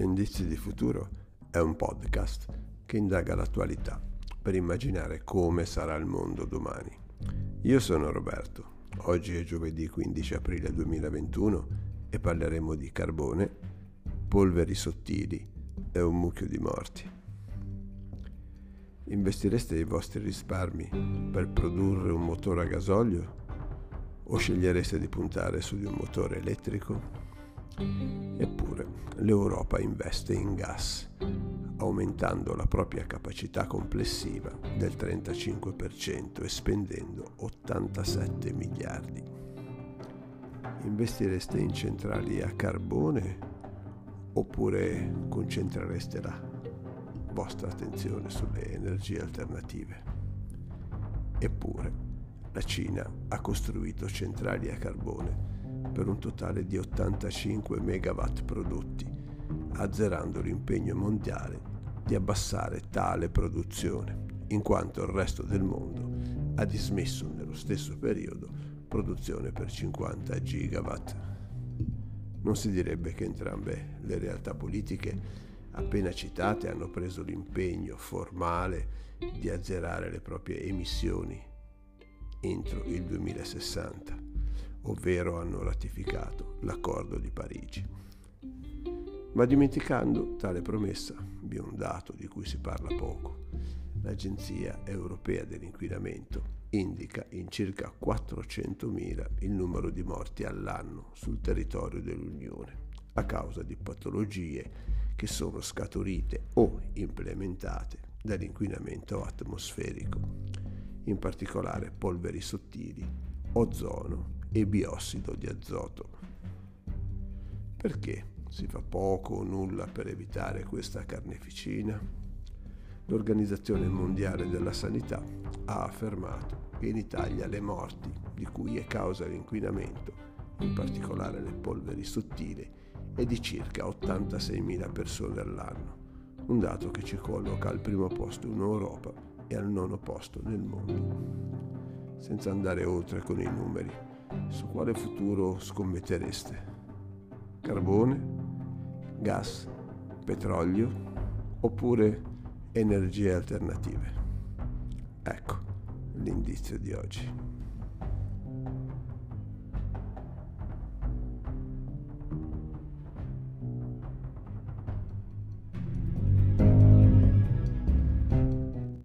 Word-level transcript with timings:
Indizi 0.00 0.46
di 0.46 0.56
futuro 0.56 1.10
è 1.50 1.58
un 1.58 1.76
podcast 1.76 2.46
che 2.86 2.96
indaga 2.96 3.34
l'attualità 3.34 4.00
per 4.40 4.54
immaginare 4.54 5.22
come 5.24 5.66
sarà 5.66 5.94
il 5.96 6.06
mondo 6.06 6.46
domani. 6.46 6.90
Io 7.64 7.78
sono 7.80 8.10
Roberto, 8.10 8.86
oggi 9.02 9.36
è 9.36 9.44
giovedì 9.44 9.86
15 9.88 10.34
aprile 10.34 10.72
2021 10.72 11.68
e 12.08 12.18
parleremo 12.18 12.74
di 12.76 12.90
carbone, 12.90 13.50
polveri 14.26 14.74
sottili 14.74 15.46
e 15.92 16.00
un 16.00 16.18
mucchio 16.18 16.46
di 16.46 16.58
morti. 16.58 17.10
Investireste 19.04 19.76
i 19.76 19.84
vostri 19.84 20.20
risparmi 20.20 21.28
per 21.30 21.50
produrre 21.50 22.10
un 22.10 22.24
motore 22.24 22.62
a 22.62 22.64
gasolio 22.64 23.34
o 24.24 24.36
scegliereste 24.38 24.98
di 24.98 25.08
puntare 25.08 25.60
su 25.60 25.76
di 25.76 25.84
un 25.84 25.96
motore 25.98 26.38
elettrico? 26.38 27.39
Eppure 27.78 28.86
l'Europa 29.16 29.78
investe 29.78 30.34
in 30.34 30.54
gas, 30.54 31.10
aumentando 31.76 32.54
la 32.54 32.66
propria 32.66 33.06
capacità 33.06 33.66
complessiva 33.66 34.50
del 34.76 34.94
35% 34.96 36.42
e 36.42 36.48
spendendo 36.48 37.32
87 37.36 38.52
miliardi. 38.52 39.22
Investireste 40.82 41.58
in 41.58 41.72
centrali 41.72 42.40
a 42.40 42.50
carbone 42.50 43.38
oppure 44.32 45.26
concentrereste 45.28 46.22
la 46.22 46.40
vostra 47.32 47.68
attenzione 47.68 48.30
sulle 48.30 48.72
energie 48.72 49.20
alternative? 49.20 50.02
Eppure 51.38 51.92
la 52.52 52.62
Cina 52.62 53.08
ha 53.28 53.40
costruito 53.40 54.08
centrali 54.08 54.70
a 54.70 54.76
carbone 54.76 55.59
per 56.00 56.08
un 56.08 56.18
totale 56.18 56.64
di 56.64 56.78
85 56.78 57.78
megawatt 57.78 58.44
prodotti, 58.44 59.04
azzerando 59.72 60.40
l'impegno 60.40 60.94
mondiale 60.94 61.60
di 62.06 62.14
abbassare 62.14 62.84
tale 62.88 63.28
produzione, 63.28 64.44
in 64.46 64.62
quanto 64.62 65.02
il 65.02 65.08
resto 65.08 65.42
del 65.42 65.62
mondo 65.62 66.10
ha 66.54 66.64
dismesso 66.64 67.30
nello 67.30 67.52
stesso 67.52 67.98
periodo 67.98 68.48
produzione 68.88 69.52
per 69.52 69.70
50 69.70 70.40
gigawatt. 70.40 71.16
Non 72.40 72.56
si 72.56 72.70
direbbe 72.70 73.12
che 73.12 73.24
entrambe 73.24 73.98
le 74.00 74.16
realtà 74.16 74.54
politiche 74.54 75.20
appena 75.72 76.10
citate 76.12 76.70
hanno 76.70 76.88
preso 76.88 77.22
l'impegno 77.22 77.98
formale 77.98 79.18
di 79.38 79.50
azzerare 79.50 80.10
le 80.10 80.22
proprie 80.22 80.62
emissioni 80.62 81.38
entro 82.40 82.84
il 82.84 83.04
2060 83.04 84.29
ovvero 84.82 85.38
hanno 85.38 85.62
ratificato 85.62 86.56
l'accordo 86.60 87.18
di 87.18 87.30
Parigi. 87.30 87.86
Ma 89.32 89.44
dimenticando 89.44 90.36
tale 90.36 90.60
promessa, 90.60 91.14
vi 91.42 91.56
è 91.56 91.60
un 91.60 91.76
dato 91.76 92.12
di 92.12 92.26
cui 92.26 92.44
si 92.44 92.58
parla 92.58 92.94
poco. 92.96 93.48
L'Agenzia 94.02 94.80
Europea 94.84 95.44
dell'Inquinamento 95.44 96.58
indica 96.70 97.24
in 97.30 97.48
circa 97.50 97.92
400.000 98.02 99.26
il 99.40 99.50
numero 99.50 99.90
di 99.90 100.02
morti 100.02 100.44
all'anno 100.44 101.10
sul 101.12 101.40
territorio 101.40 102.00
dell'Unione 102.00 102.88
a 103.14 103.24
causa 103.24 103.62
di 103.62 103.76
patologie 103.76 104.88
che 105.16 105.26
sono 105.26 105.60
scaturite 105.60 106.46
o 106.54 106.80
implementate 106.94 107.98
dall'inquinamento 108.22 109.22
atmosferico, 109.22 110.18
in 111.04 111.18
particolare 111.18 111.90
polveri 111.90 112.40
sottili, 112.40 113.06
ozono 113.52 114.38
e 114.52 114.66
biossido 114.66 115.34
di 115.34 115.46
azoto. 115.46 116.08
Perché 117.76 118.26
si 118.48 118.66
fa 118.66 118.80
poco 118.80 119.34
o 119.34 119.42
nulla 119.42 119.86
per 119.86 120.08
evitare 120.08 120.64
questa 120.64 121.04
carneficina? 121.04 121.98
L'Organizzazione 123.06 123.88
Mondiale 123.88 124.48
della 124.48 124.72
Sanità 124.72 125.22
ha 125.64 125.84
affermato 125.84 126.68
che 126.78 126.86
in 126.86 126.96
Italia 126.96 127.46
le 127.46 127.60
morti 127.60 128.12
di 128.34 128.44
cui 128.46 128.76
è 128.76 128.86
causa 128.86 129.26
l'inquinamento, 129.26 130.12
in 130.60 130.74
particolare 130.74 131.40
le 131.40 131.52
polveri 131.52 132.04
sottili, 132.04 132.68
è 133.14 133.24
di 133.24 133.40
circa 133.40 133.86
86.000 133.86 134.92
persone 134.92 135.40
all'anno, 135.40 135.96
un 136.46 136.58
dato 136.58 136.90
che 136.90 137.02
ci 137.02 137.16
colloca 137.16 137.68
al 137.68 137.80
primo 137.80 138.06
posto 138.08 138.46
in 138.46 138.58
Europa 138.58 139.12
e 139.46 139.56
al 139.56 139.68
nono 139.68 139.98
posto 139.98 140.40
nel 140.44 140.62
mondo. 140.62 142.18
Senza 142.18 142.50
andare 142.50 142.84
oltre 142.84 143.20
con 143.20 143.40
i 143.40 143.44
numeri, 143.44 143.90
su 144.48 144.66
quale 144.68 144.94
futuro 144.94 145.58
scommettereste? 145.58 146.68
Carbone, 147.60 149.18
gas, 149.18 149.68
petrolio 150.24 150.90
oppure 151.60 152.22
energie 152.72 153.32
alternative? 153.32 154.12
Ecco 155.22 155.58
l'indizio 156.14 156.78
di 156.78 156.92
oggi. 156.92 157.49